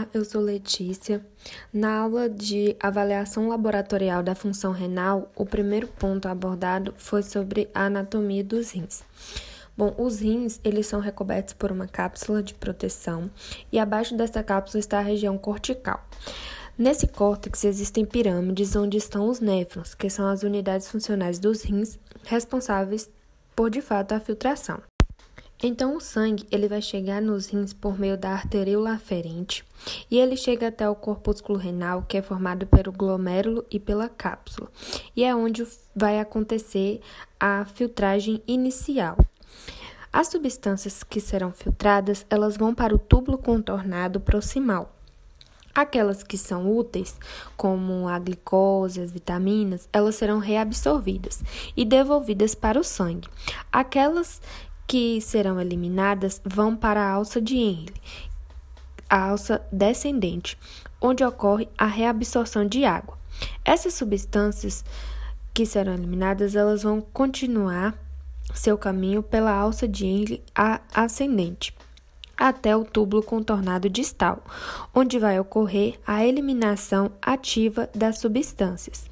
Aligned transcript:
Olá, 0.00 0.08
eu 0.14 0.24
sou 0.24 0.40
Letícia. 0.40 1.20
Na 1.70 1.98
aula 1.98 2.26
de 2.26 2.74
avaliação 2.80 3.48
laboratorial 3.48 4.22
da 4.22 4.34
função 4.34 4.72
renal, 4.72 5.30
o 5.36 5.44
primeiro 5.44 5.86
ponto 5.86 6.26
abordado 6.26 6.94
foi 6.96 7.22
sobre 7.22 7.68
a 7.74 7.84
anatomia 7.84 8.42
dos 8.42 8.70
rins. 8.70 9.02
Bom, 9.76 9.94
os 9.98 10.20
rins, 10.20 10.58
eles 10.64 10.86
são 10.86 11.00
recobertos 11.00 11.52
por 11.52 11.70
uma 11.70 11.86
cápsula 11.86 12.42
de 12.42 12.54
proteção 12.54 13.30
e 13.70 13.78
abaixo 13.78 14.16
dessa 14.16 14.42
cápsula 14.42 14.80
está 14.80 15.00
a 15.00 15.02
região 15.02 15.36
cortical. 15.36 16.02
Nesse 16.78 17.06
córtex 17.06 17.64
existem 17.64 18.06
pirâmides 18.06 18.74
onde 18.74 18.96
estão 18.96 19.28
os 19.28 19.38
néfrons, 19.38 19.94
que 19.94 20.08
são 20.08 20.26
as 20.26 20.42
unidades 20.42 20.88
funcionais 20.88 21.38
dos 21.38 21.60
rins 21.60 21.98
responsáveis 22.24 23.10
por, 23.54 23.68
de 23.68 23.82
fato, 23.82 24.12
a 24.12 24.20
filtração. 24.20 24.80
Então, 25.62 25.96
o 25.96 26.00
sangue 26.00 26.46
ele 26.50 26.68
vai 26.68 26.80
chegar 26.80 27.20
nos 27.20 27.48
rins 27.48 27.72
por 27.72 27.98
meio 27.98 28.16
da 28.16 28.30
arteríola 28.30 28.92
aferente 28.92 29.64
e 30.10 30.18
ele 30.18 30.36
chega 30.36 30.68
até 30.68 30.88
o 30.88 30.94
corpúsculo 30.94 31.58
renal, 31.58 32.02
que 32.02 32.16
é 32.16 32.22
formado 32.22 32.66
pelo 32.66 32.92
glomérulo 32.92 33.64
e 33.70 33.78
pela 33.78 34.08
cápsula, 34.08 34.70
e 35.14 35.24
é 35.24 35.34
onde 35.34 35.66
vai 35.94 36.18
acontecer 36.18 37.00
a 37.38 37.64
filtragem 37.66 38.42
inicial. 38.46 39.18
As 40.12 40.28
substâncias 40.28 41.04
que 41.04 41.20
serão 41.20 41.52
filtradas, 41.52 42.26
elas 42.28 42.56
vão 42.56 42.74
para 42.74 42.94
o 42.94 42.98
túbulo 42.98 43.38
contornado 43.38 44.18
proximal. 44.18 44.96
Aquelas 45.72 46.24
que 46.24 46.36
são 46.36 46.68
úteis, 46.76 47.16
como 47.56 48.08
a 48.08 48.18
glicose, 48.18 49.00
as 49.00 49.12
vitaminas, 49.12 49.88
elas 49.92 50.16
serão 50.16 50.38
reabsorvidas 50.38 51.44
e 51.76 51.84
devolvidas 51.84 52.56
para 52.56 52.80
o 52.80 52.82
sangue. 52.82 53.28
Aquelas 53.70 54.42
que 54.90 55.20
serão 55.20 55.60
eliminadas 55.60 56.42
vão 56.44 56.74
para 56.74 57.00
a 57.00 57.12
alça 57.12 57.40
de 57.40 57.54
Henle, 57.54 57.94
a 59.08 59.28
alça 59.28 59.64
descendente, 59.70 60.58
onde 61.00 61.22
ocorre 61.22 61.68
a 61.78 61.86
reabsorção 61.86 62.66
de 62.66 62.84
água. 62.84 63.16
Essas 63.64 63.94
substâncias 63.94 64.84
que 65.54 65.64
serão 65.64 65.94
eliminadas, 65.94 66.56
elas 66.56 66.82
vão 66.82 67.00
continuar 67.00 67.96
seu 68.52 68.76
caminho 68.76 69.22
pela 69.22 69.52
alça 69.52 69.86
de 69.86 70.06
Henle 70.06 70.42
ascendente 70.92 71.72
até 72.36 72.74
o 72.76 72.84
túbulo 72.84 73.22
contornado 73.22 73.88
distal, 73.88 74.42
onde 74.92 75.20
vai 75.20 75.38
ocorrer 75.38 76.00
a 76.04 76.26
eliminação 76.26 77.12
ativa 77.22 77.88
das 77.94 78.18
substâncias 78.18 79.09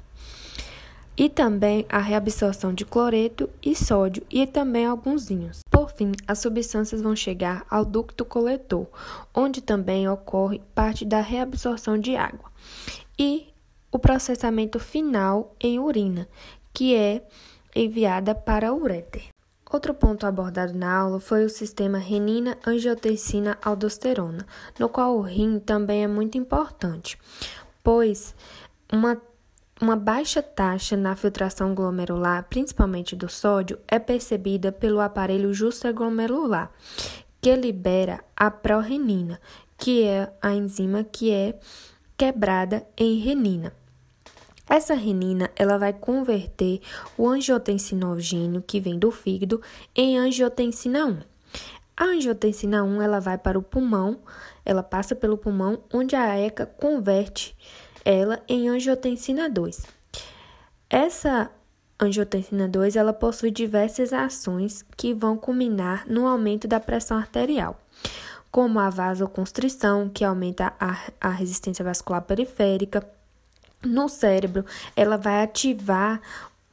e 1.19 1.29
também 1.29 1.85
a 1.89 1.99
reabsorção 1.99 2.73
de 2.73 2.85
cloreto 2.85 3.49
e 3.61 3.75
sódio 3.75 4.25
e 4.31 4.47
também 4.47 4.85
alguns 4.85 5.29
íons. 5.29 5.59
Por 5.69 5.91
fim, 5.91 6.13
as 6.25 6.39
substâncias 6.39 7.01
vão 7.01 7.13
chegar 7.13 7.65
ao 7.69 7.83
ducto 7.83 8.23
coletor, 8.23 8.87
onde 9.35 9.61
também 9.61 10.07
ocorre 10.07 10.61
parte 10.73 11.03
da 11.03 11.19
reabsorção 11.19 11.97
de 11.97 12.15
água. 12.15 12.49
E 13.19 13.49
o 13.91 13.99
processamento 13.99 14.79
final 14.79 15.53
em 15.59 15.77
urina, 15.77 16.25
que 16.73 16.95
é 16.95 17.21
enviada 17.75 18.33
para 18.33 18.73
o 18.73 18.81
uréter. 18.81 19.23
Outro 19.69 19.93
ponto 19.93 20.25
abordado 20.25 20.73
na 20.73 20.89
aula 20.91 21.19
foi 21.19 21.43
o 21.43 21.49
sistema 21.49 21.97
renina-angiotensina-aldosterona, 21.97 24.47
no 24.79 24.87
qual 24.87 25.17
o 25.17 25.21
rim 25.21 25.59
também 25.59 26.05
é 26.05 26.07
muito 26.07 26.37
importante, 26.37 27.19
pois 27.83 28.33
uma 28.91 29.21
uma 29.81 29.95
baixa 29.95 30.41
taxa 30.41 30.97
na 30.97 31.15
filtração 31.15 31.73
glomerular, 31.73 32.45
principalmente 32.49 33.15
do 33.15 33.29
sódio, 33.29 33.79
é 33.87 33.97
percebida 33.97 34.71
pelo 34.71 34.99
aparelho 34.99 35.53
justaglomerular, 35.53 36.69
que 37.41 37.55
libera 37.55 38.23
a 38.35 38.51
prorenina, 38.51 39.39
que 39.77 40.03
é 40.03 40.31
a 40.41 40.53
enzima 40.53 41.03
que 41.03 41.31
é 41.31 41.57
quebrada 42.17 42.85
em 42.97 43.19
renina. 43.19 43.73
Essa 44.69 44.93
renina 44.93 45.49
ela 45.55 45.77
vai 45.77 45.93
converter 45.93 46.81
o 47.17 47.27
angiotensinogênio 47.27 48.61
que 48.61 48.79
vem 48.79 48.99
do 48.99 49.09
fígado 49.09 49.61
em 49.95 50.17
angiotensina 50.17 51.05
1. 51.05 51.19
A 51.97 52.03
angiotensina 52.03 52.83
1 52.83 53.01
ela 53.01 53.19
vai 53.19 53.37
para 53.37 53.57
o 53.57 53.63
pulmão, 53.63 54.19
ela 54.63 54.83
passa 54.83 55.15
pelo 55.15 55.37
pulmão, 55.37 55.81
onde 55.91 56.15
a 56.15 56.37
ECA 56.37 56.65
converte 56.65 57.57
ela 58.03 58.41
em 58.47 58.69
angiotensina 58.69 59.49
2. 59.49 59.85
Essa 60.89 61.51
angiotensina 61.99 62.67
2 62.67 62.95
ela 62.95 63.13
possui 63.13 63.51
diversas 63.51 64.13
ações 64.13 64.83
que 64.95 65.13
vão 65.13 65.37
culminar 65.37 66.05
no 66.07 66.25
aumento 66.25 66.67
da 66.67 66.79
pressão 66.79 67.17
arterial, 67.17 67.79
como 68.49 68.79
a 68.79 68.89
vasoconstrição, 68.89 70.09
que 70.09 70.23
aumenta 70.23 70.73
a, 70.79 70.97
a 71.19 71.29
resistência 71.29 71.83
vascular 71.83 72.21
periférica. 72.21 73.07
No 73.81 74.09
cérebro, 74.09 74.65
ela 74.95 75.17
vai 75.17 75.43
ativar 75.43 76.21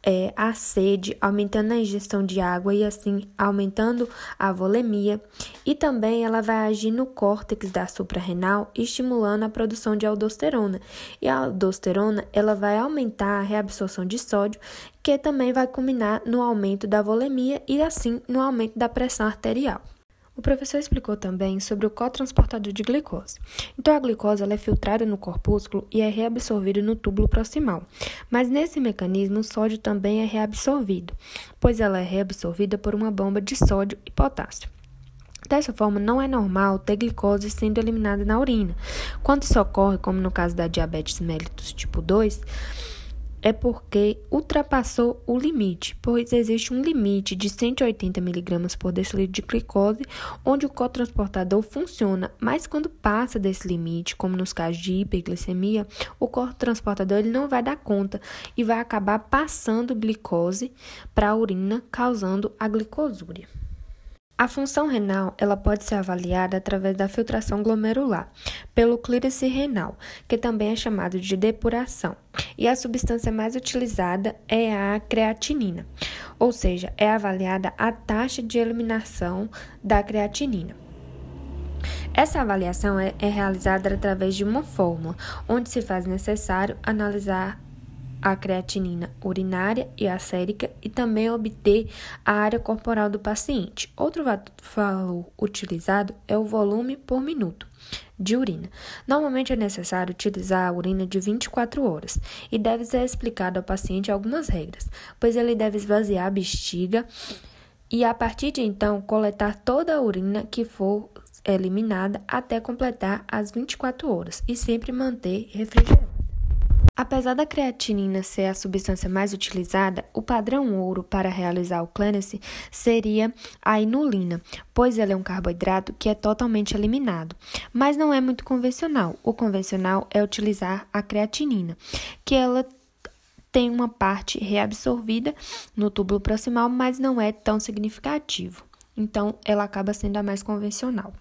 é, 0.07 0.33
a 0.37 0.55
sede, 0.55 1.17
aumentando 1.21 1.73
a 1.73 1.77
ingestão 1.77 2.25
de 2.25 2.41
água 2.41 2.73
e 2.73 2.85
assim 2.85 3.29
aumentando 3.37 4.09
a 4.39 4.53
volemia, 4.53 5.21
e 5.65 5.75
também 5.75 6.25
ela 6.25 6.41
vai 6.41 6.69
agir 6.69 6.93
no 6.93 7.05
córtex 7.05 7.73
da 7.73 7.89
suprarrenal, 7.89 8.71
estimulando 8.73 9.43
a 9.43 9.49
produção 9.49 9.97
de 9.97 10.07
aldosterona. 10.07 10.81
E 11.21 11.27
a 11.27 11.39
aldosterona 11.39 12.25
ela 12.33 12.55
vai 12.55 12.79
aumentar 12.79 13.41
a 13.41 13.43
reabsorção 13.43 14.07
de 14.07 14.17
sódio, 14.17 14.61
que 15.03 15.19
também 15.19 15.53
vai 15.53 15.67
culminar 15.67 16.23
no 16.25 16.41
aumento 16.41 16.87
da 16.87 17.03
volemia 17.03 17.61
e 17.67 17.83
assim 17.83 18.23
no 18.29 18.41
aumento 18.41 18.79
da 18.79 18.89
pressão 18.89 19.27
arterial. 19.27 19.81
O 20.37 20.43
professor 20.43 20.79
explicou 20.79 21.17
também 21.17 21.59
sobre 21.61 21.87
o 21.87 21.91
cotransportador 21.91 22.73
de 22.73 22.83
glicose. 22.83 23.39
Então, 23.79 23.97
a 23.97 23.99
glicose 23.99 24.45
é 24.45 24.57
filtrada 24.59 25.07
no 25.07 25.17
corpúsculo 25.17 25.87
e 25.91 26.03
é 26.03 26.11
reabsorvida 26.11 26.83
no 26.83 26.95
túbulo 26.95 27.27
proximal. 27.27 27.83
Mas 28.31 28.51
nesse 28.51 28.79
mecanismo, 28.79 29.41
o 29.41 29.45
sódio 29.45 29.79
também 29.79 30.21
é 30.21 30.27
reabsorvido, 30.27 31.15
pois 31.59 31.81
ela 31.81 31.99
é 31.99 32.05
reabsorvida 32.05 32.77
por 32.77 32.95
uma 32.95 33.11
bomba 33.11 33.41
de 33.41 33.57
sódio 33.57 33.99
e 34.05 34.11
potássio. 34.11 34.69
Dessa 35.49 35.73
forma, 35.73 36.01
não 36.01 36.21
é 36.21 36.27
normal 36.27 36.79
ter 36.79 36.97
glicose 36.97 37.49
sendo 37.49 37.79
eliminada 37.79 38.25
na 38.25 38.39
urina. 38.39 38.77
Quando 39.23 39.45
isso 39.45 39.59
ocorre, 39.61 39.97
como 39.97 40.21
no 40.21 40.31
caso 40.31 40.55
da 40.55 40.67
diabetes 40.67 41.21
mellitus 41.21 41.73
tipo 41.73 42.03
2, 42.03 42.41
é 43.43 43.53
porque 43.53 44.19
ultrapassou 44.31 45.23
o 45.27 45.39
limite, 45.39 45.97
pois 46.03 46.33
existe 46.33 46.73
um 46.73 46.83
limite 46.83 47.35
de 47.35 47.49
180 47.49 48.21
mg 48.21 48.77
por 48.79 48.93
decilitro 48.93 49.33
de 49.33 49.43
glicose, 49.43 50.05
onde 50.45 50.67
o 50.67 50.71
cotransportador 50.71 51.63
funciona, 51.63 52.31
mas 52.41 52.67
quando 52.67 52.89
passa 52.89 53.39
desse 53.39 53.69
limite, 53.69 54.17
como 54.17 54.37
nos 54.37 54.53
casos 54.53 54.83
de 54.83 54.95
hiperglicemia, 54.95 55.87
o 56.19 56.29
cotransportador 56.29 57.19
ele 57.19 57.31
não 57.31 57.49
vai 57.49 57.63
dar 57.63 57.77
conta 57.77 58.21
e 58.57 58.65
vai 58.65 58.81
acabar 58.81 59.19
passando 59.19 59.95
glicose 59.95 60.73
para 61.15 61.31
a 61.31 61.37
urina, 61.37 61.83
causando 61.91 62.53
a 62.59 62.69
glicosúria. 62.69 63.49
A 64.39 64.49
função 64.49 64.87
renal 64.87 65.35
ela 65.39 65.57
pode 65.57 65.85
ser 65.85 65.95
avaliada 65.95 66.59
através 66.59 66.95
da 66.95 67.09
filtração 67.09 67.63
glomerular 67.63 68.31
pelo 68.75 68.99
clírice 68.99 69.47
renal, 69.47 69.97
que 70.29 70.37
também 70.37 70.73
é 70.73 70.77
chamado 70.77 71.19
de 71.19 71.37
depuração, 71.39 72.15
e 72.59 72.69
a 72.69 72.77
substância 72.77 73.33
mais 73.33 73.57
utilizada 73.57 74.37
é 74.47 74.77
a 74.77 75.01
creatinina, 75.01 75.87
ou 76.39 76.53
seja, 76.53 76.93
é 76.99 77.11
avaliada 77.11 77.73
a 77.79 77.91
taxa 77.91 78.43
de 78.43 78.59
eliminação 78.59 79.49
da 79.83 80.03
creatinina. 80.03 80.77
Essa 82.13 82.43
avaliação 82.43 82.99
é, 82.99 83.15
é 83.19 83.29
realizada 83.29 83.95
através 83.95 84.35
de 84.35 84.45
uma 84.45 84.63
fórmula, 84.63 85.17
onde 85.49 85.71
se 85.71 85.81
faz 85.81 86.05
necessário 86.05 86.77
analisar 86.83 87.59
a 88.21 88.35
creatinina 88.35 89.11
urinária 89.25 89.89
e 89.97 90.09
a 90.09 90.19
sérica 90.19 90.71
e 90.83 90.89
também 90.89 91.31
obter 91.31 91.89
a 92.25 92.33
área 92.33 92.59
corporal 92.59 93.09
do 93.09 93.19
paciente. 93.19 93.93
Outro 93.97 94.25
valor 94.75 95.27
utilizado 95.41 96.15
é 96.27 96.37
o 96.37 96.45
volume 96.45 96.97
por 96.97 97.21
minuto 97.21 97.67
de 98.19 98.37
urina. 98.37 98.71
Normalmente 99.07 99.53
é 99.53 99.57
necessário 99.57 100.13
utilizar 100.13 100.69
a 100.69 100.73
urina 100.73 101.07
de 101.07 101.21
24 101.21 101.85
horas 101.85 102.19
e 102.51 102.59
deve 102.59 102.85
ser 102.85 103.05
explicado 103.05 103.59
ao 103.59 103.65
paciente 103.65 104.11
algumas 104.11 104.49
regras, 104.49 104.89
pois 105.21 105.37
ele 105.37 105.55
deve 105.55 105.77
esvaziar 105.77 106.27
a 106.27 106.31
bexiga 106.31 107.07
e 107.91 108.05
a 108.05 108.13
partir 108.13 108.51
de 108.51 108.63
então 108.63 109.01
coletar 109.01 109.57
toda 109.57 109.95
a 109.95 110.01
urina 110.01 110.45
que 110.45 110.65
for 110.65 111.11
eliminada 111.45 112.21
até 112.27 112.59
completar 112.59 113.25
as 113.29 113.53
24 113.53 114.11
horas 114.11 114.43
e 114.49 114.57
sempre 114.57 114.91
manter 114.91 115.49
refrigerado. 115.53 116.06
Apesar 116.97 117.35
da 117.35 117.45
creatinina 117.45 118.23
ser 118.23 118.47
a 118.47 118.55
substância 118.55 119.07
mais 119.07 119.35
utilizada, 119.35 120.05
o 120.15 120.23
padrão 120.23 120.75
ouro 120.79 121.03
para 121.03 121.29
realizar 121.29 121.83
o 121.83 121.87
cleanse 121.87 122.41
seria 122.71 123.35
a 123.61 123.79
inulina, 123.79 124.41
pois 124.73 124.99
ela 124.99 125.13
é 125.13 125.17
um 125.17 125.23
carboidrato 125.23 125.93
que 125.99 126.09
é 126.09 126.15
totalmente 126.15 126.75
eliminado, 126.75 127.37
mas 127.71 127.99
não 127.99 128.15
é 128.15 128.21
muito 128.21 128.45
convencional. 128.45 129.15
O 129.23 129.35
convencional 129.35 130.07
é 130.11 130.23
utilizar 130.23 130.89
a 130.91 131.03
creatinina, 131.03 131.77
que 132.25 132.35
ela 132.35 132.67
tem 133.53 133.71
uma 133.71 133.89
parte 133.89 134.39
reabsorvida 134.39 135.35
no 135.77 135.91
túbulo 135.91 136.19
proximal, 136.19 136.69
mas 136.71 136.99
não 136.99 137.21
é 137.21 137.31
tão 137.31 137.61
significativo. 137.61 138.65
Então, 138.97 139.35
ela 139.45 139.65
acaba 139.65 139.93
sendo 139.93 140.17
a 140.17 140.23
mais 140.23 140.43
convencional. 140.43 141.13